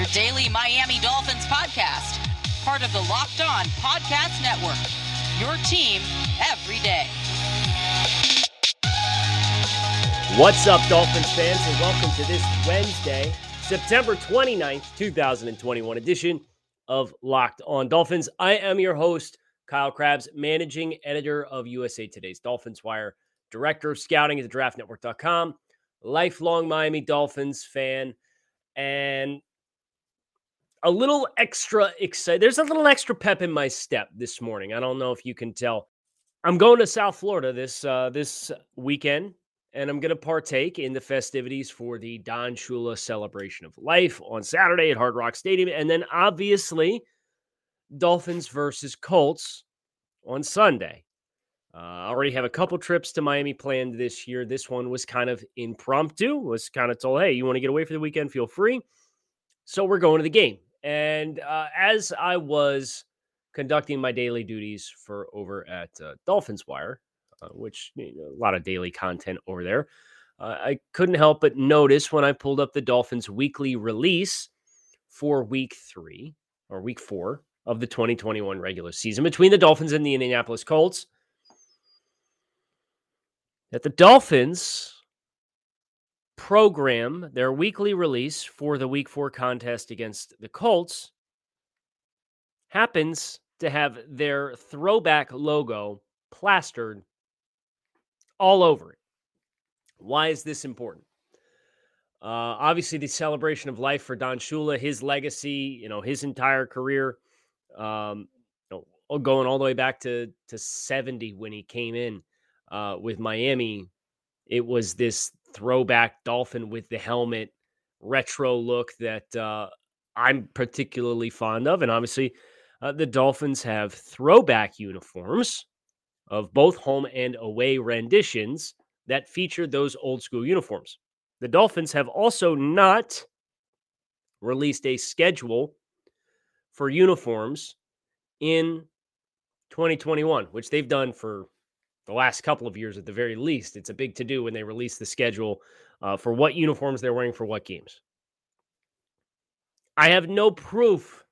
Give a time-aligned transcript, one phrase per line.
[0.00, 2.18] your daily Miami Dolphins podcast,
[2.64, 4.78] part of the Locked On Podcast Network.
[5.38, 6.00] Your team
[6.50, 7.06] every day.
[10.38, 16.40] What's up, Dolphins fans, and welcome to this Wednesday, September 29th, 2021 edition
[16.88, 18.30] of Locked On Dolphins.
[18.38, 23.16] I am your host, Kyle Crabbs, managing editor of USA Today's Dolphins Wire,
[23.50, 25.56] director of scouting at the draftnetwork.com,
[26.02, 28.14] lifelong Miami Dolphins fan,
[28.76, 29.42] and
[30.82, 32.40] a little extra excited.
[32.40, 34.72] There's a little extra pep in my step this morning.
[34.72, 35.88] I don't know if you can tell.
[36.44, 39.34] I'm going to South Florida this uh, this weekend
[39.72, 44.20] and I'm going to partake in the festivities for the Don Shula celebration of life
[44.22, 45.68] on Saturday at Hard Rock Stadium.
[45.68, 47.02] And then obviously,
[47.96, 49.64] Dolphins versus Colts
[50.26, 51.04] on Sunday.
[51.72, 54.44] Uh, I already have a couple trips to Miami planned this year.
[54.44, 57.70] This one was kind of impromptu, was kind of told, hey, you want to get
[57.70, 58.32] away for the weekend?
[58.32, 58.80] Feel free.
[59.66, 60.58] So we're going to the game.
[60.82, 63.04] And uh, as I was
[63.52, 67.00] conducting my daily duties for over at uh, Dolphins Wire,
[67.42, 69.88] uh, which you know, a lot of daily content over there.
[70.38, 74.48] Uh, I couldn't help but notice when I pulled up the Dolphins' weekly release
[75.08, 76.34] for week three
[76.68, 81.06] or week four of the 2021 regular season between the Dolphins and the Indianapolis Colts
[83.70, 84.94] that the Dolphins
[86.40, 91.12] program their weekly release for the week four contest against the Colts
[92.68, 96.00] happens to have their throwback logo
[96.32, 97.02] plastered
[98.38, 98.98] all over it.
[99.98, 101.04] Why is this important?
[102.22, 106.64] Uh, obviously, the celebration of life for Don Shula, his legacy, you know, his entire
[106.64, 107.18] career,
[107.76, 108.28] um,
[108.70, 112.22] you know, going all the way back to to seventy when he came in
[112.72, 113.90] uh, with Miami.
[114.46, 117.52] It was this throwback dolphin with the helmet,
[118.00, 119.68] retro look that uh,
[120.16, 122.32] I'm particularly fond of, and obviously,
[122.82, 125.66] uh, the Dolphins have throwback uniforms
[126.28, 128.74] of both home and away renditions
[129.06, 130.98] that feature those old school uniforms.
[131.40, 133.22] The Dolphins have also not
[134.40, 135.74] released a schedule
[136.72, 137.76] for uniforms
[138.40, 138.84] in
[139.70, 141.46] 2021, which they've done for
[142.06, 143.76] the last couple of years at the very least.
[143.76, 145.60] It's a big to do when they release the schedule
[146.02, 148.00] uh, for what uniforms they're wearing for what games.
[149.96, 151.24] I have no proof,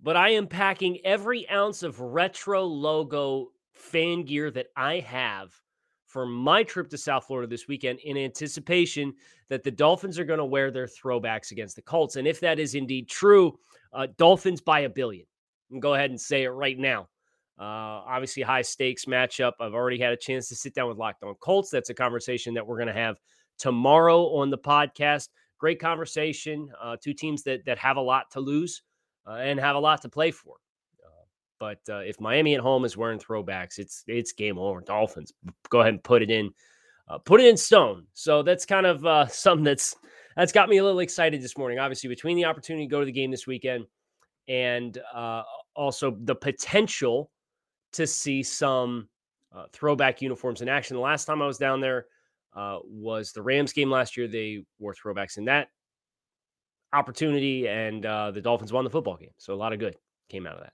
[0.00, 5.52] but I am packing every ounce of retro logo fan gear that I have
[6.06, 9.12] for my trip to South Florida this weekend in anticipation
[9.50, 12.16] that the Dolphins are going to wear their throwbacks against the Colts.
[12.16, 13.58] And if that is indeed true,
[13.92, 15.26] uh, Dolphins by a billion.
[15.80, 17.08] Go ahead and say it right now.
[17.58, 19.52] Uh, obviously, high stakes matchup.
[19.60, 21.70] I've already had a chance to sit down with Locked On Colts.
[21.70, 23.16] That's a conversation that we're going to have
[23.58, 25.28] tomorrow on the podcast.
[25.58, 26.70] Great conversation.
[26.80, 28.82] Uh, two teams that that have a lot to lose
[29.26, 30.56] uh, and have a lot to play for.
[31.58, 34.80] But uh, if Miami at home is wearing throwbacks, it's it's game over.
[34.80, 35.32] Dolphins,
[35.68, 36.50] go ahead and put it in,
[37.08, 38.06] uh, put it in stone.
[38.14, 39.96] So that's kind of uh, something that's
[40.36, 41.78] that's got me a little excited this morning.
[41.78, 43.86] Obviously, between the opportunity to go to the game this weekend
[44.46, 45.42] and uh,
[45.74, 47.30] also the potential
[47.92, 49.08] to see some
[49.54, 50.96] uh, throwback uniforms in action.
[50.96, 52.06] The last time I was down there
[52.54, 54.28] uh, was the Rams game last year.
[54.28, 55.68] They wore throwbacks in that
[56.92, 59.32] opportunity, and the Dolphins won the football game.
[59.38, 59.96] So a lot of good
[60.28, 60.72] came out of that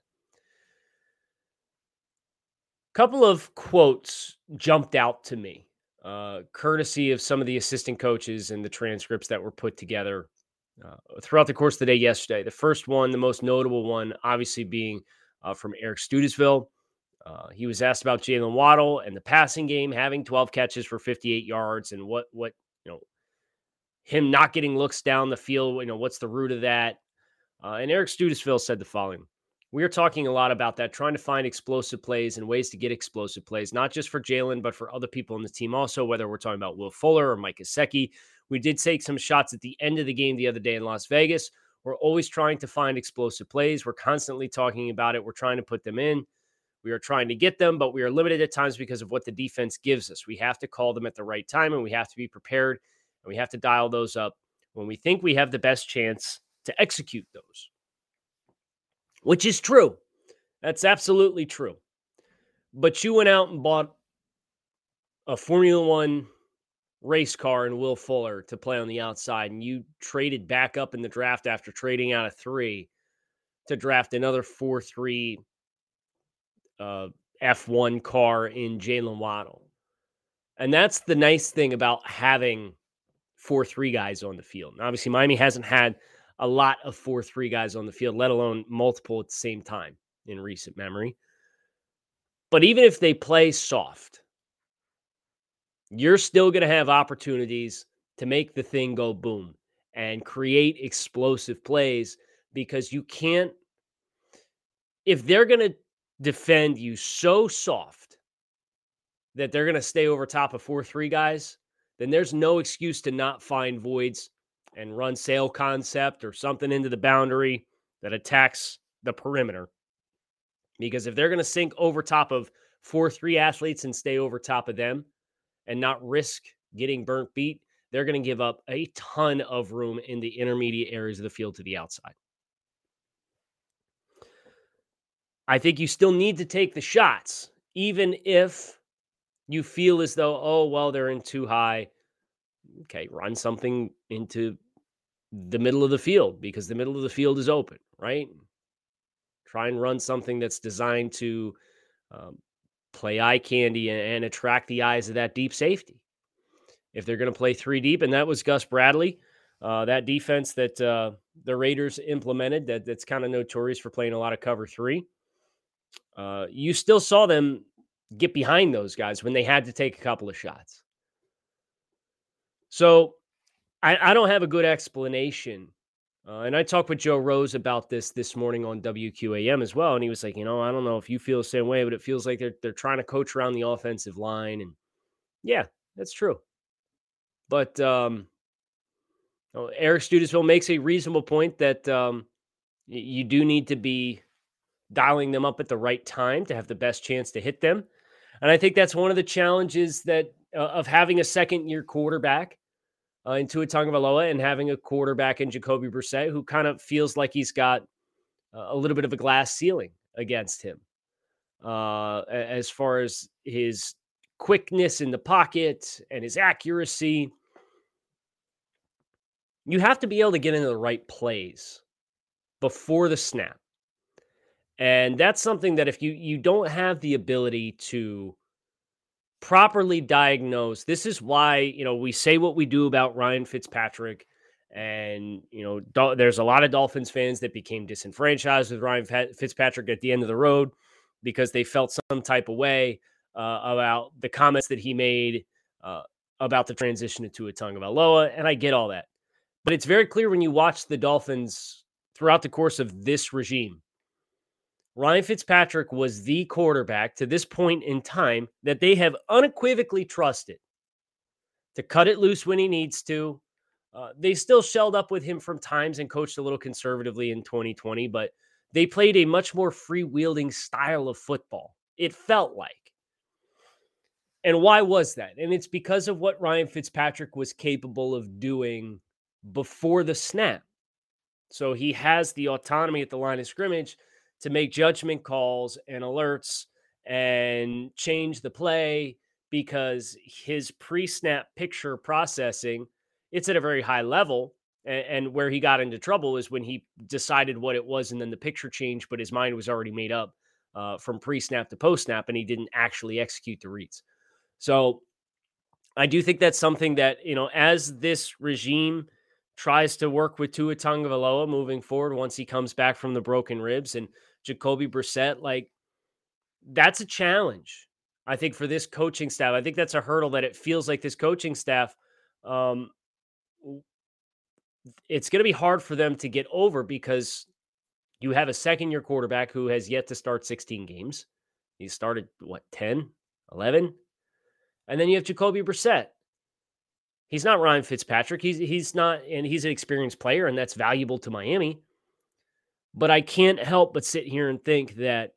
[2.95, 5.67] couple of quotes jumped out to me,
[6.03, 10.27] uh, courtesy of some of the assistant coaches and the transcripts that were put together
[10.83, 12.41] uh, throughout the course of the day yesterday.
[12.41, 15.01] The first one, the most notable one, obviously being
[15.43, 16.67] uh, from Eric Studesville.
[17.25, 20.99] Uh, he was asked about Jaylen Waddle and the passing game, having 12 catches for
[20.99, 22.53] 58 yards, and what what
[22.85, 22.99] you know,
[24.03, 25.79] him not getting looks down the field.
[25.79, 26.97] You know, what's the root of that?
[27.63, 29.25] Uh, and Eric Studesville said the following:
[29.75, 32.77] we are talking a lot about that, trying to find explosive plays and ways to
[32.77, 36.05] get explosive plays, not just for Jaylen, but for other people in the team also,
[36.05, 38.11] whether we're talking about Will Fuller or Mike Gesicki.
[38.49, 40.83] We did take some shots at the end of the game the other day in
[40.85, 41.49] Las Vegas.
[41.83, 43.85] We're always trying to find explosive plays.
[43.85, 45.25] We're constantly talking about it.
[45.25, 46.25] We're trying to put them in.
[46.85, 49.25] We are trying to get them, but we are limited at times because of what
[49.25, 50.27] the defense gives us.
[50.27, 52.79] We have to call them at the right time and we have to be prepared
[53.23, 54.37] and we have to dial those up
[54.73, 57.69] when we think we have the best chance to execute those,
[59.23, 59.97] which is true.
[60.61, 61.75] That's absolutely true.
[62.71, 63.95] But you went out and bought
[65.25, 66.27] a Formula One
[67.01, 70.93] race car and Will Fuller to play on the outside, and you traded back up
[70.93, 72.89] in the draft after trading out of three
[73.67, 75.39] to draft another 4 3
[76.79, 77.07] uh,
[77.41, 79.61] F1 car in Jaylen Waddle.
[80.57, 82.73] And that's the nice thing about having
[83.35, 84.73] 4 3 guys on the field.
[84.73, 85.95] And obviously, Miami hasn't had
[86.39, 89.61] a lot of 4 3 guys on the field, let alone multiple at the same
[89.61, 89.95] time
[90.27, 91.15] in recent memory.
[92.51, 94.21] But even if they play soft,
[95.89, 97.85] you're still going to have opportunities
[98.17, 99.55] to make the thing go boom
[99.93, 102.17] and create explosive plays
[102.53, 103.51] because you can't,
[105.05, 105.75] if they're going to
[106.21, 108.17] defend you so soft
[109.35, 111.57] that they're going to stay over top of 4 3 guys,
[111.99, 114.29] then there's no excuse to not find voids
[114.75, 117.65] and run sail concept or something into the boundary
[118.01, 119.69] that attacks the perimeter.
[120.79, 122.51] Because if they're going to sink over top of
[122.81, 125.05] 4 3 athletes and stay over top of them
[125.67, 126.43] and not risk
[126.75, 130.93] getting burnt beat, they're going to give up a ton of room in the intermediate
[130.93, 132.13] areas of the field to the outside.
[135.47, 138.79] I think you still need to take the shots, even if
[139.47, 141.87] you feel as though, oh, well, they're in too high.
[142.83, 144.57] Okay, run something into
[145.31, 148.27] the middle of the field because the middle of the field is open, right?
[149.45, 151.53] Try and run something that's designed to
[152.11, 152.37] um,
[152.93, 155.99] play eye candy and, and, attract the eyes of that deep safety.
[156.93, 159.19] If they're going to play three deep, and that was Gus Bradley,
[159.61, 161.11] uh, that defense that uh,
[161.43, 165.05] the Raiders implemented, that that's kind of notorious for playing a lot of cover three.
[166.15, 167.65] Uh, you still saw them
[168.17, 170.83] get behind those guys when they had to take a couple of shots.
[172.69, 173.15] So
[173.81, 175.69] I, I don't have a good explanation.
[176.27, 179.93] Uh, and I talked with Joe Rose about this this morning on WQAM as well,
[179.93, 181.83] and he was like, you know, I don't know if you feel the same way,
[181.83, 184.73] but it feels like they're they're trying to coach around the offensive line, and
[185.43, 185.65] yeah,
[185.95, 186.39] that's true.
[187.47, 188.25] But um,
[189.77, 192.25] Eric Studesville makes a reasonable point that um,
[192.87, 194.21] you do need to be
[194.93, 197.83] dialing them up at the right time to have the best chance to hit them.
[198.41, 201.83] And I think that's one of the challenges that uh, of having a second year
[201.83, 202.57] quarterback
[203.27, 207.17] uh, in Tua Tagovailoa and having a quarterback in Jacoby Brissett who kind of feels
[207.17, 207.81] like he's got
[208.53, 210.79] a little bit of a glass ceiling against him
[211.63, 213.95] uh, as far as his
[214.37, 217.31] quickness in the pocket and his accuracy.
[219.65, 221.81] You have to be able to get into the right plays
[222.61, 223.57] before the snap.
[224.77, 228.35] And that's something that if you you don't have the ability to
[229.39, 234.25] properly diagnose, this is why, you know, we say what we do about Ryan Fitzpatrick
[234.75, 239.89] and, you know, there's a lot of Dolphins fans that became disenfranchised with Ryan Fitzpatrick
[239.89, 240.69] at the end of the road
[241.23, 242.99] because they felt some type of way
[243.37, 245.45] uh, about the comments that he made
[245.81, 246.01] uh,
[246.41, 249.05] about the transition to Tua Tagovailoa, and I get all that.
[249.63, 253.81] But it's very clear when you watch the Dolphins throughout the course of this regime
[254.95, 260.57] Ryan Fitzpatrick was the quarterback to this point in time that they have unequivocally trusted
[261.75, 263.41] to cut it loose when he needs to.
[263.93, 267.43] Uh, they still shelled up with him from times and coached a little conservatively in
[267.43, 268.31] 2020, but
[268.71, 271.75] they played a much more freewheeling style of football.
[271.97, 272.71] It felt like.
[274.45, 275.37] And why was that?
[275.37, 278.99] And it's because of what Ryan Fitzpatrick was capable of doing
[279.53, 280.63] before the snap.
[281.51, 283.97] So he has the autonomy at the line of scrimmage
[284.41, 286.65] to make judgment calls and alerts
[287.05, 289.17] and change the play
[289.49, 292.85] because his pre-snap picture processing
[293.31, 294.53] it's at a very high level
[294.85, 298.19] and, and, where he got into trouble is when he decided what it was and
[298.19, 300.33] then the picture changed but his mind was already made up
[300.73, 304.03] uh, from pre-snap to post-snap and he didn't actually execute the reads.
[304.57, 305.01] So
[305.97, 309.07] i do think that's something that you know as this regime
[309.55, 313.61] tries to work with Tua Tagovailoa moving forward once he comes back from the broken
[313.61, 314.07] ribs and
[314.45, 315.69] Jacoby Brissett, like
[316.71, 317.87] that's a challenge.
[318.27, 321.01] I think for this coaching staff, I think that's a hurdle that it feels like
[321.01, 321.95] this coaching staff,
[322.43, 322.91] um,
[325.09, 327.45] it's going to be hard for them to get over because
[328.19, 331.25] you have a second year quarterback who has yet to start 16 games.
[331.77, 333.09] He started what 10,
[333.51, 333.93] 11,
[334.87, 336.07] and then you have Jacoby Brissett.
[337.27, 338.41] He's not Ryan Fitzpatrick.
[338.41, 341.81] He's he's not, and he's an experienced player, and that's valuable to Miami.
[342.95, 345.33] But I can't help but sit here and think that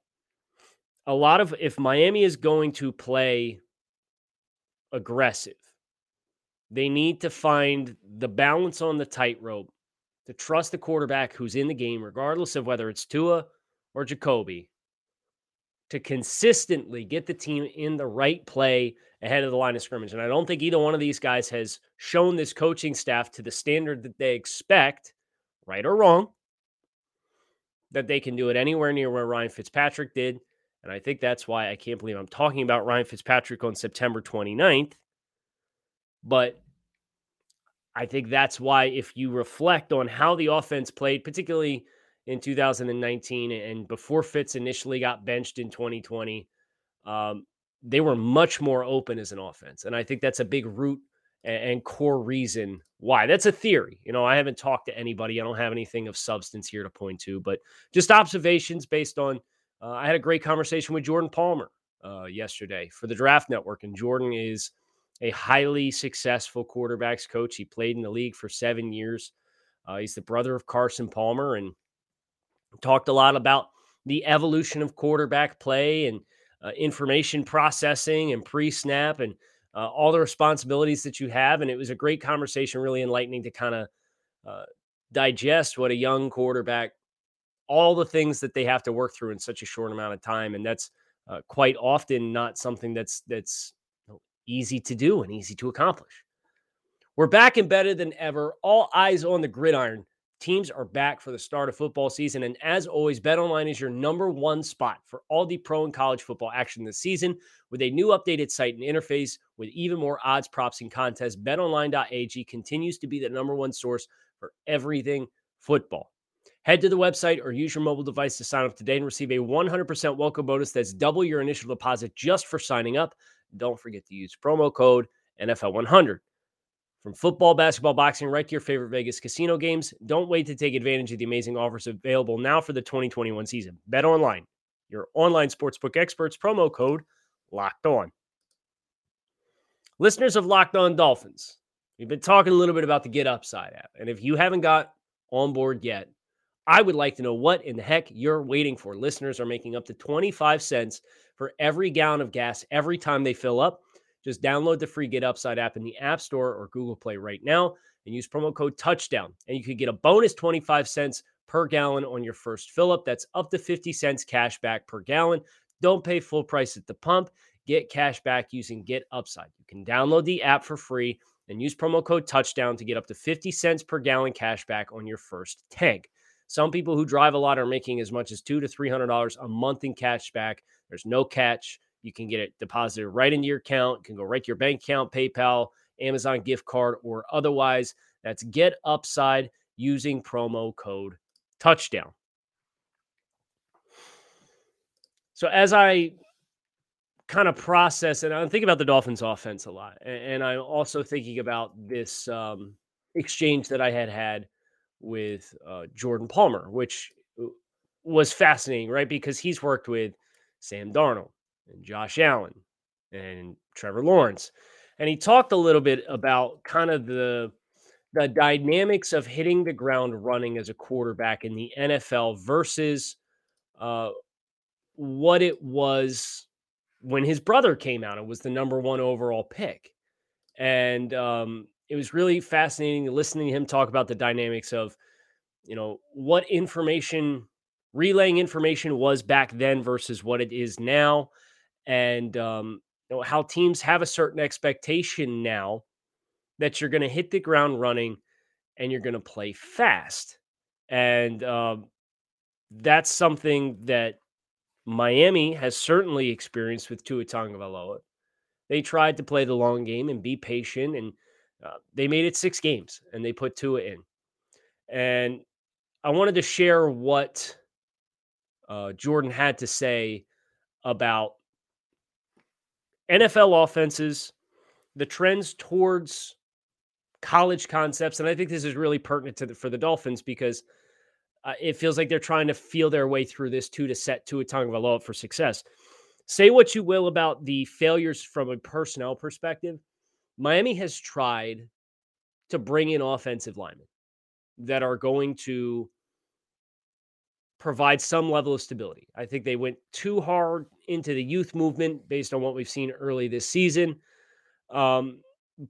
[1.07, 3.59] a lot of if Miami is going to play
[4.93, 5.55] aggressive,
[6.71, 9.73] they need to find the balance on the tightrope
[10.27, 13.47] to trust the quarterback who's in the game, regardless of whether it's Tua
[13.95, 14.69] or Jacoby,
[15.91, 20.13] to consistently get the team in the right play ahead of the line of scrimmage.
[20.13, 23.43] And I don't think either one of these guys has shown this coaching staff to
[23.43, 25.15] the standard that they expect,
[25.67, 26.29] right or wrong,
[27.93, 30.41] that they can do it anywhere near where Ryan Fitzpatrick did.
[30.83, 34.21] And I think that's why I can't believe I'm talking about Ryan Fitzpatrick on September
[34.21, 34.93] 29th.
[36.23, 36.63] But
[37.95, 41.85] I think that's why, if you reflect on how the offense played, particularly
[42.27, 46.49] in 2019 and before Fitz initially got benched in 2020,
[47.07, 47.47] um,
[47.83, 49.85] they were much more open as an offense.
[49.85, 51.01] And I think that's a big root
[51.45, 53.27] and, core reason why.
[53.27, 54.01] That's a theory.
[54.05, 56.91] You know, I haven't talked to anybody, I don't have anything of substance here to
[56.91, 57.61] point to, but
[57.93, 59.41] just observations based on.
[59.81, 61.71] Uh, I had a great conversation with Jordan Palmer
[62.05, 64.73] uh, yesterday for the Draft Network, and Jordan is
[65.21, 67.57] a highly successful quarterbacks coach.
[67.57, 69.33] He played in the league for seven years.
[69.87, 71.73] Uh, he's the brother of Carson Palmer and
[72.81, 73.69] talked a lot about
[74.07, 76.21] the evolution of quarterback play and
[76.63, 79.35] uh, information processing and pre snap and
[79.79, 81.61] uh, all the responsibilities that you have.
[81.61, 83.89] And it was a great conversation, really enlightening to kind of
[84.45, 84.65] uh,
[85.13, 86.91] digest what a young quarterback,
[87.69, 90.21] all the things that they have to work through in such a short amount of
[90.21, 90.57] time.
[90.57, 90.91] And that's
[91.29, 93.73] uh, quite often not something that's that's
[94.49, 96.25] easy to do and easy to accomplish.
[97.15, 98.55] We're back and better than ever.
[98.63, 100.05] All eyes on the gridiron.
[100.41, 102.45] Teams are back for the start of football season.
[102.45, 106.23] And as always, BetOnline is your number one spot for all the pro and college
[106.23, 107.37] football action this season.
[107.71, 112.45] With a new updated site and interface with even more odds, props, and contests, betonline.ag
[112.45, 114.07] continues to be the number one source
[114.39, 115.27] for everything
[115.59, 116.13] football.
[116.63, 119.33] Head to the website or use your mobile device to sign up today and receive
[119.33, 123.15] a 100% welcome bonus that's double your initial deposit just for signing up.
[123.57, 125.09] Don't forget to use promo code
[125.41, 126.21] NFL100.
[127.03, 130.75] From football, basketball, boxing, right to your favorite Vegas casino games, don't wait to take
[130.75, 133.79] advantage of the amazing offers available now for the 2021 season.
[133.87, 134.45] Bet online,
[134.89, 137.03] your online sportsbook experts, promo code
[137.53, 138.11] locked on.
[140.01, 141.59] Listeners of Locked On Dolphins,
[141.99, 143.91] we've been talking a little bit about the Get Upside app.
[143.99, 144.93] And if you haven't got
[145.31, 146.09] on board yet,
[146.67, 148.95] I would like to know what in the heck you're waiting for.
[148.95, 151.01] Listeners are making up to 25 cents
[151.37, 153.81] for every gallon of gas every time they fill up.
[154.29, 157.41] Just download the free Get Upside app in the App Store or Google Play right
[157.43, 159.33] now and use promo code touchdown.
[159.47, 163.07] And you could get a bonus 25 cents per gallon on your first fill up.
[163.07, 165.41] That's up to 50 cents cash back per gallon.
[165.81, 167.31] Don't pay full price at the pump.
[167.67, 169.49] Get cash back using Get Upside.
[169.57, 171.19] You can download the app for free
[171.49, 174.93] and use promo code touchdown to get up to 50 cents per gallon cash back
[174.93, 176.11] on your first tank.
[176.49, 179.07] Some people who drive a lot are making as much as two to three hundred
[179.07, 180.63] dollars a month in cash back.
[180.91, 181.81] There's no catch.
[182.03, 184.01] You can get it deposited right into your account.
[184.01, 185.69] You can go right to your bank account, PayPal,
[186.01, 187.95] Amazon gift card, or otherwise.
[188.23, 191.15] That's Get Upside using promo code
[191.61, 192.13] Touchdown.
[195.35, 196.13] So as I
[197.29, 201.03] kind of process and I'm thinking about the Dolphins offense a lot, and, I'm also
[201.03, 202.75] thinking about this um,
[203.15, 204.49] exchange that I had had
[205.01, 207.47] with uh, Jordan Palmer, which uh,
[208.03, 209.09] was fascinating, right?
[209.09, 210.15] Because he's worked with
[210.59, 211.31] Sam Darnold
[211.73, 212.55] and Josh Allen
[213.13, 214.51] and Trevor Lawrence.
[214.99, 217.53] And he talked a little bit about kind of the
[218.15, 223.17] the dynamics of hitting the ground running as a quarterback in the NFL versus
[223.79, 224.11] uh,
[224.97, 226.47] what it was
[227.01, 229.93] when his brother came out and was the number one overall pick.
[230.59, 234.97] And um, it was really fascinating listening to him talk about the dynamics of,
[235.65, 237.47] you know, what information
[237.93, 241.31] relaying information was back then versus what it is now,
[241.89, 242.81] and um,
[243.11, 245.83] you know, how teams have a certain expectation now
[246.61, 248.19] that you're going to hit the ground running
[248.77, 250.39] and you're going to play fast,
[250.89, 251.87] and um,
[252.71, 254.21] that's something that
[254.87, 257.99] Miami has certainly experienced with Tua Tagovailoa.
[258.69, 261.13] They tried to play the long game and be patient, and
[261.65, 264.03] uh, they made it six games, and they put Tua in.
[264.89, 265.41] And
[266.05, 267.57] I wanted to share what
[268.69, 270.27] uh, Jordan had to say
[270.85, 271.33] about
[273.11, 274.33] NFL offenses,
[274.97, 276.37] the trends towards
[277.23, 280.63] college concepts, and I think this is really pertinent to the, for the Dolphins because
[281.45, 284.27] uh, it feels like they're trying to feel their way through this too to set
[284.27, 285.65] to a ton Tua Tagovailoa for success.
[286.27, 289.81] Say what you will about the failures from a personnel perspective.
[290.37, 291.69] Miami has tried
[292.51, 293.87] to bring in offensive linemen
[294.59, 295.89] that are going to
[297.59, 299.09] provide some level of stability.
[299.17, 302.91] I think they went too hard into the youth movement based on what we've seen
[302.91, 303.97] early this season.
[304.71, 305.21] Um,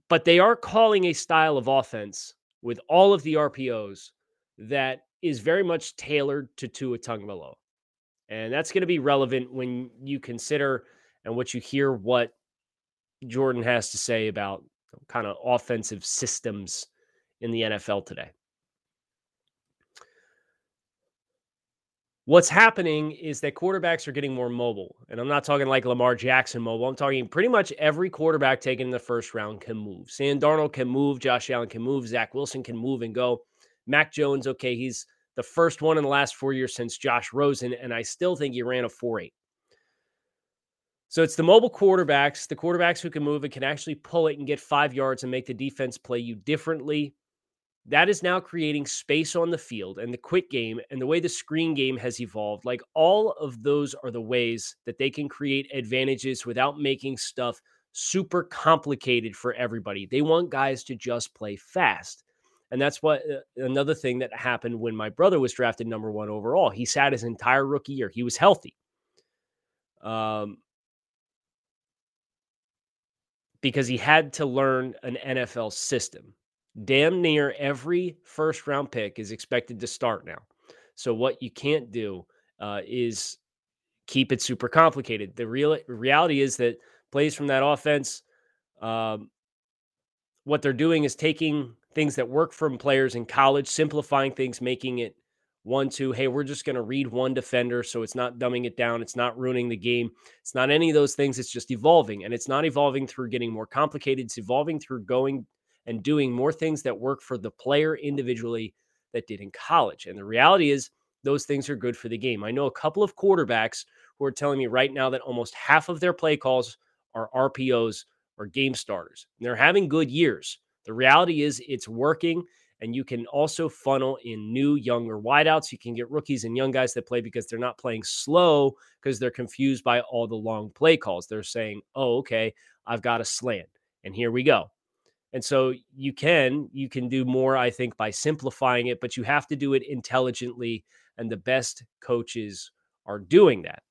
[0.07, 4.11] but they are calling a style of offense with all of the RPOs
[4.57, 7.53] that is very much tailored to Tua Tagovailoa.
[8.29, 10.83] And that's going to be relevant when you consider
[11.25, 12.31] and what you hear what
[13.27, 14.63] Jordan has to say about
[15.07, 16.85] kind of offensive systems
[17.41, 18.29] in the NFL today.
[22.29, 24.95] What's happening is that quarterbacks are getting more mobile.
[25.09, 26.87] And I'm not talking like Lamar Jackson mobile.
[26.87, 30.11] I'm talking pretty much every quarterback taken in the first round can move.
[30.11, 31.17] Sam Darnold can move.
[31.17, 32.07] Josh Allen can move.
[32.07, 33.39] Zach Wilson can move and go.
[33.87, 35.07] Mac Jones, okay, he's
[35.37, 37.73] the first one in the last four years since Josh Rosen.
[37.73, 39.33] And I still think he ran a 4 8.
[41.07, 44.37] So it's the mobile quarterbacks, the quarterbacks who can move and can actually pull it
[44.37, 47.15] and get five yards and make the defense play you differently
[47.89, 51.19] that is now creating space on the field and the quick game and the way
[51.19, 52.63] the screen game has evolved.
[52.63, 57.59] Like all of those are the ways that they can create advantages without making stuff
[57.91, 60.05] super complicated for everybody.
[60.05, 62.23] They want guys to just play fast.
[62.69, 66.29] And that's what uh, another thing that happened when my brother was drafted number one
[66.29, 66.69] overall.
[66.69, 68.75] He sat his entire rookie year, he was healthy.
[70.03, 70.57] Um,
[73.61, 76.33] because he had to learn an NFL system
[76.85, 80.39] damn near every first round pick is expected to start now.
[80.95, 82.25] So what you can't do
[82.59, 83.37] uh, is
[84.07, 85.35] keep it super complicated.
[85.35, 86.77] The real reality is that
[87.11, 88.23] plays from that offense,
[88.81, 89.29] um,
[90.43, 94.99] what they're doing is taking things that work from players in college, simplifying things, making
[94.99, 95.15] it
[95.63, 96.11] one, two.
[96.11, 99.01] Hey, we're just going to read one defender, so it's not dumbing it down.
[99.01, 100.09] It's not ruining the game.
[100.41, 101.37] It's not any of those things.
[101.37, 104.25] It's just evolving, and it's not evolving through getting more complicated.
[104.25, 105.45] It's evolving through going
[105.85, 108.73] and doing more things that work for the player individually
[109.13, 110.05] that did in college.
[110.05, 110.91] And the reality is,
[111.23, 112.43] those things are good for the game.
[112.43, 113.85] I know a couple of quarterbacks
[114.17, 116.77] who are telling me right now that almost half of their play calls
[117.13, 118.05] are RPOs
[118.37, 119.27] or game starters.
[119.37, 120.59] And they're having good years.
[120.85, 122.43] The reality is, it's working.
[122.81, 125.71] And you can also funnel in new, younger wideouts.
[125.73, 129.19] You can get rookies and young guys that play because they're not playing slow because
[129.19, 131.27] they're confused by all the long play calls.
[131.27, 132.53] They're saying, oh, okay,
[132.87, 133.67] I've got a slant.
[134.05, 134.71] And here we go.
[135.33, 139.23] And so you can you can do more I think by simplifying it, but you
[139.23, 140.83] have to do it intelligently
[141.17, 142.71] and the best coaches
[143.05, 143.83] are doing that.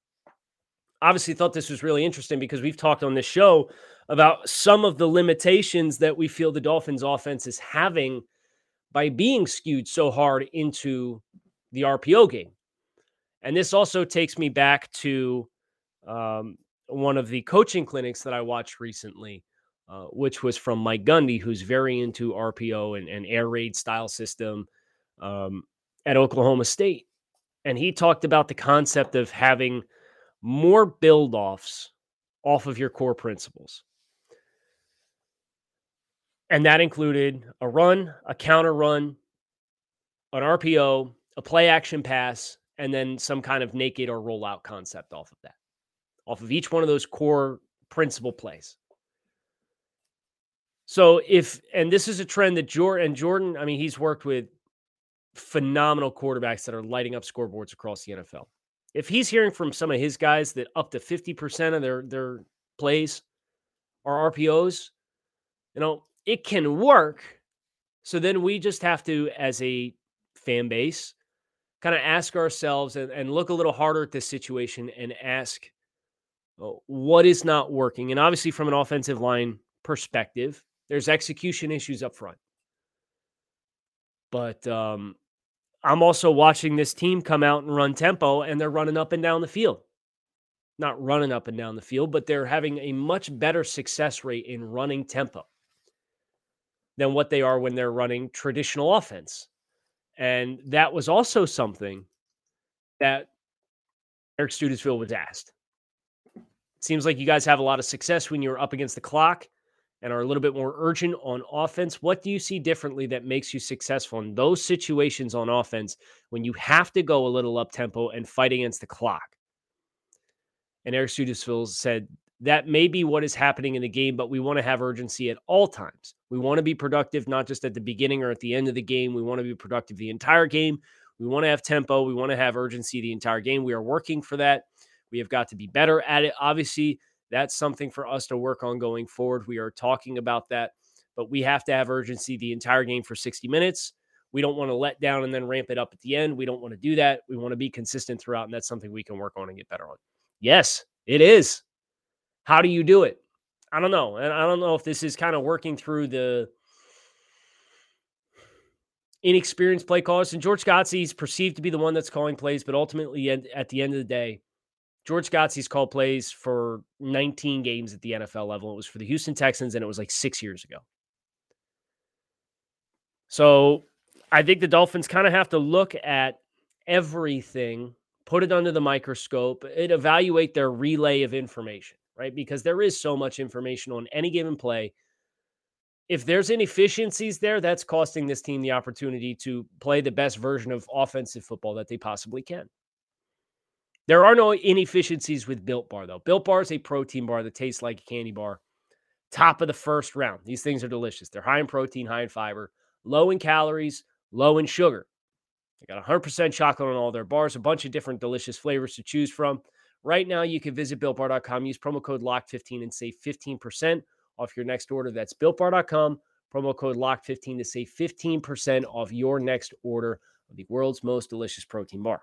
[1.00, 3.70] Obviously thought this was really interesting because we've talked on this show
[4.08, 8.22] about some of the limitations that we feel the Dolphins offense is having
[8.90, 11.22] by being skewed so hard into
[11.72, 12.50] the RPO game.
[13.42, 15.48] And this also takes me back to
[16.06, 19.44] um, one of the coaching clinics that I watched recently
[19.88, 24.08] uh, which was from Mike Gundy, who's very into RPO and, and air raid style
[24.08, 24.66] system
[25.20, 25.62] um,
[26.04, 27.06] at Oklahoma State.
[27.64, 29.82] And he talked about the concept of having
[30.42, 31.90] more build offs
[32.42, 33.82] off of your core principles.
[36.50, 39.16] And that included a run, a counter run,
[40.32, 45.12] an RPO, a play action pass, and then some kind of naked or rollout concept
[45.12, 45.54] off of that,
[46.26, 48.76] off of each one of those core principle plays.
[50.90, 54.24] So if and this is a trend that Jordan and Jordan, I mean, he's worked
[54.24, 54.46] with
[55.34, 58.46] phenomenal quarterbacks that are lighting up scoreboards across the NFL.
[58.94, 62.40] If he's hearing from some of his guys that up to 50% of their their
[62.78, 63.20] plays
[64.06, 64.88] are RPOs,
[65.74, 67.22] you know, it can work.
[68.02, 69.94] So then we just have to, as a
[70.36, 71.12] fan base,
[71.82, 75.70] kind of ask ourselves and, and look a little harder at this situation and ask
[76.58, 78.10] oh, what is not working.
[78.10, 82.38] And obviously, from an offensive line perspective, there's execution issues up front.
[84.30, 85.16] But um,
[85.82, 89.22] I'm also watching this team come out and run tempo, and they're running up and
[89.22, 89.80] down the field.
[90.78, 94.46] Not running up and down the field, but they're having a much better success rate
[94.46, 95.44] in running tempo
[96.96, 99.48] than what they are when they're running traditional offense.
[100.16, 102.04] And that was also something
[103.00, 103.28] that
[104.38, 105.52] Eric Studesville was asked.
[106.80, 109.48] Seems like you guys have a lot of success when you're up against the clock
[110.02, 112.00] and are a little bit more urgent on offense.
[112.02, 115.96] What do you see differently that makes you successful in those situations on offense
[116.30, 119.36] when you have to go a little up tempo and fight against the clock?
[120.84, 122.08] And Eric Studesville said
[122.40, 125.30] that may be what is happening in the game, but we want to have urgency
[125.30, 126.14] at all times.
[126.30, 128.74] We want to be productive, not just at the beginning or at the end of
[128.74, 129.12] the game.
[129.12, 130.78] We want to be productive the entire game.
[131.18, 132.04] We want to have tempo.
[132.04, 133.64] We want to have urgency the entire game.
[133.64, 134.66] We are working for that.
[135.10, 136.34] We have got to be better at it.
[136.40, 139.46] Obviously, that's something for us to work on going forward.
[139.46, 140.72] We are talking about that,
[141.16, 143.92] but we have to have urgency the entire game for 60 minutes.
[144.32, 146.36] We don't want to let down and then ramp it up at the end.
[146.36, 147.20] We don't want to do that.
[147.28, 149.68] We want to be consistent throughout, and that's something we can work on and get
[149.68, 149.96] better on.
[150.40, 151.62] Yes, it is.
[152.44, 153.18] How do you do it?
[153.72, 154.16] I don't know.
[154.16, 156.48] And I don't know if this is kind of working through the
[159.22, 160.32] inexperienced play callers.
[160.32, 163.82] And George is perceived to be the one that's calling plays, but ultimately, at the
[163.82, 164.40] end of the day,
[165.08, 168.70] George Godsey's called plays for 19 games at the NFL level.
[168.70, 170.76] It was for the Houston Texans, and it was like six years ago.
[173.28, 173.84] So
[174.30, 176.40] I think the Dolphins kind of have to look at
[176.86, 177.94] everything,
[178.26, 182.34] put it under the microscope, and evaluate their relay of information, right?
[182.34, 184.92] Because there is so much information on any given play
[186.10, 190.70] if there's inefficiencies there, that's costing this team the opportunity to play the best version
[190.70, 192.68] of offensive football that they possibly can.
[194.08, 196.20] There are no inefficiencies with Built Bar, though.
[196.20, 198.58] Built Bar is a protein bar that tastes like a candy bar.
[199.30, 200.40] Top of the first round.
[200.46, 201.28] These things are delicious.
[201.28, 202.72] They're high in protein, high in fiber,
[203.04, 205.06] low in calories, low in sugar.
[205.80, 209.02] They got 100% chocolate on all their bars, a bunch of different delicious flavors to
[209.02, 209.60] choose from.
[210.02, 214.00] Right now, you can visit builtbar.com, use promo code LOCK15 and save 15%
[214.38, 215.10] off your next order.
[215.10, 216.18] That's builtbar.com,
[216.50, 220.18] promo code LOCK15 to save 15% off your next order
[220.48, 222.22] of the world's most delicious protein bar.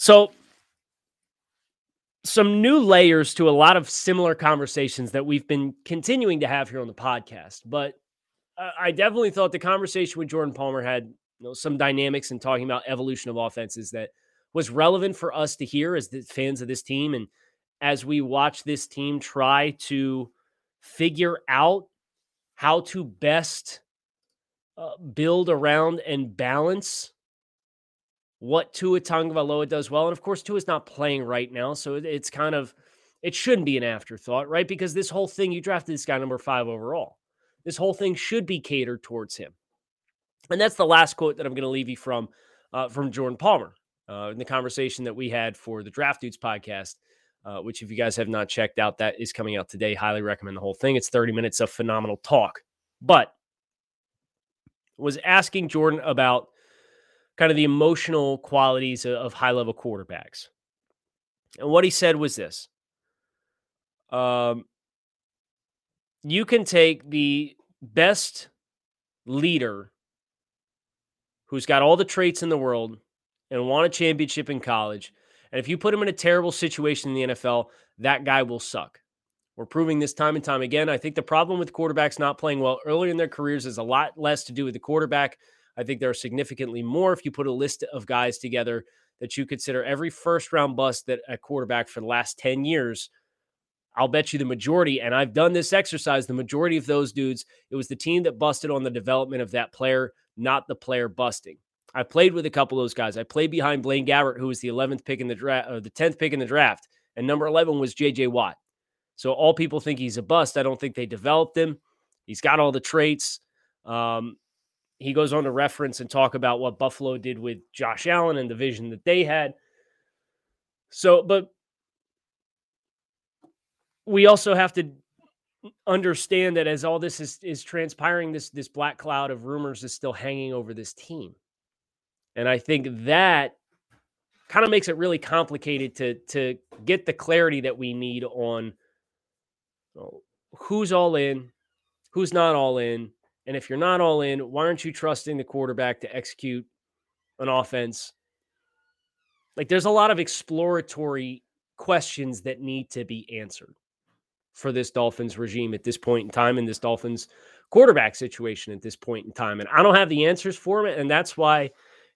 [0.00, 0.32] So,
[2.24, 6.70] some new layers to a lot of similar conversations that we've been continuing to have
[6.70, 7.60] here on the podcast.
[7.66, 7.92] But
[8.78, 12.64] I definitely thought the conversation with Jordan Palmer had you know, some dynamics and talking
[12.64, 14.08] about evolution of offenses that
[14.54, 17.12] was relevant for us to hear as the fans of this team.
[17.12, 17.28] And
[17.82, 20.30] as we watch this team try to
[20.80, 21.88] figure out
[22.54, 23.80] how to best
[24.78, 27.12] uh, build around and balance
[28.40, 30.08] what Tua Tagovailoa does well.
[30.08, 31.74] And of course, Tua's not playing right now.
[31.74, 32.74] So it's kind of,
[33.22, 34.66] it shouldn't be an afterthought, right?
[34.66, 37.18] Because this whole thing, you drafted this guy number five overall.
[37.64, 39.52] This whole thing should be catered towards him.
[40.50, 42.30] And that's the last quote that I'm going to leave you from,
[42.72, 43.74] uh, from Jordan Palmer
[44.08, 46.96] uh, in the conversation that we had for the Draft Dudes podcast.
[47.42, 49.94] Uh, which, if you guys have not checked out, that is coming out today.
[49.94, 50.96] Highly recommend the whole thing.
[50.96, 52.60] It's 30 minutes of phenomenal talk.
[53.00, 53.32] But
[54.98, 56.49] was asking Jordan about
[57.36, 60.48] kind of the emotional qualities of high level quarterbacks.
[61.58, 62.68] And what he said was this
[64.10, 64.64] um,
[66.22, 68.48] You can take the best
[69.26, 69.92] leader
[71.46, 72.98] who's got all the traits in the world
[73.50, 75.12] and won a championship in college.
[75.50, 77.66] And if you put him in a terrible situation in the NFL,
[77.98, 79.00] that guy will suck.
[79.56, 80.88] We're proving this time and time again.
[80.88, 83.82] I think the problem with quarterbacks not playing well early in their careers is a
[83.82, 85.38] lot less to do with the quarterback
[85.80, 88.84] I think there are significantly more if you put a list of guys together
[89.18, 93.08] that you consider every first round bust that a quarterback for the last 10 years.
[93.96, 97.46] I'll bet you the majority, and I've done this exercise, the majority of those dudes,
[97.70, 101.08] it was the team that busted on the development of that player, not the player
[101.08, 101.56] busting.
[101.94, 103.16] I played with a couple of those guys.
[103.16, 105.90] I played behind Blaine Gabbert, who was the 11th pick in the draft, or the
[105.90, 108.56] 10th pick in the draft, and number 11 was JJ Watt.
[109.16, 110.58] So all people think he's a bust.
[110.58, 111.78] I don't think they developed him.
[112.26, 113.40] He's got all the traits.
[113.86, 114.36] Um,
[115.00, 118.50] he goes on to reference and talk about what Buffalo did with Josh Allen and
[118.50, 119.54] the vision that they had.
[120.90, 121.52] So, but
[124.04, 124.90] we also have to
[125.86, 129.94] understand that as all this is is transpiring, this this black cloud of rumors is
[129.94, 131.34] still hanging over this team,
[132.36, 133.56] and I think that
[134.48, 138.74] kind of makes it really complicated to to get the clarity that we need on
[139.96, 140.22] oh,
[140.56, 141.50] who's all in,
[142.10, 143.10] who's not all in,
[143.50, 146.64] and if you're not all in, why aren't you trusting the quarterback to execute
[147.40, 148.12] an offense?
[149.56, 151.42] Like there's a lot of exploratory
[151.76, 153.74] questions that need to be answered
[154.52, 157.26] for this Dolphins regime at this point in time in this Dolphins
[157.70, 159.58] quarterback situation at this point in time.
[159.58, 161.00] And I don't have the answers for it.
[161.00, 161.70] And that's why,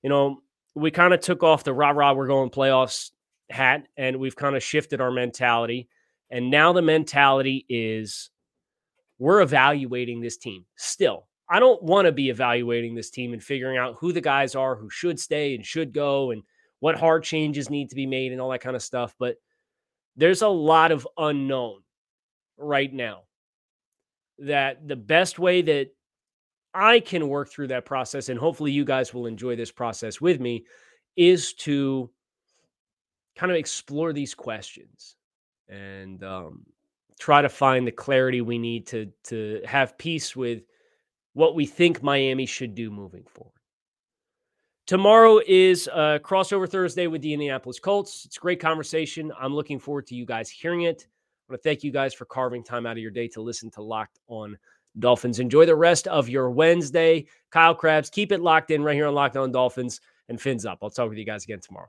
[0.04, 0.38] you know,
[0.76, 3.10] we kind of took off the rah rah, we're going playoffs
[3.50, 5.88] hat and we've kind of shifted our mentality.
[6.30, 8.30] And now the mentality is
[9.18, 11.26] we're evaluating this team still.
[11.48, 14.76] I don't want to be evaluating this team and figuring out who the guys are
[14.76, 16.42] who should stay and should go and
[16.80, 19.14] what hard changes need to be made and all that kind of stuff.
[19.18, 19.36] But
[20.16, 21.80] there's a lot of unknown
[22.56, 23.22] right now
[24.38, 25.88] that the best way that
[26.72, 30.40] I can work through that process, and hopefully you guys will enjoy this process with
[30.40, 30.64] me,
[31.16, 32.10] is to
[33.36, 35.16] kind of explore these questions
[35.68, 36.66] and um,
[37.18, 40.62] try to find the clarity we need to to have peace with
[41.32, 43.52] what we think Miami should do moving forward.
[44.86, 48.24] Tomorrow is a crossover Thursday with the Indianapolis Colts.
[48.26, 49.32] It's a great conversation.
[49.40, 51.06] I'm looking forward to you guys hearing it.
[51.48, 53.70] I want to thank you guys for carving time out of your day to listen
[53.72, 54.58] to Locked On
[54.98, 55.40] Dolphins.
[55.40, 57.26] Enjoy the rest of your Wednesday.
[57.50, 60.78] Kyle Crabbs, keep it locked in right here on Locked On Dolphins and Fins Up.
[60.82, 61.88] I'll talk with you guys again tomorrow.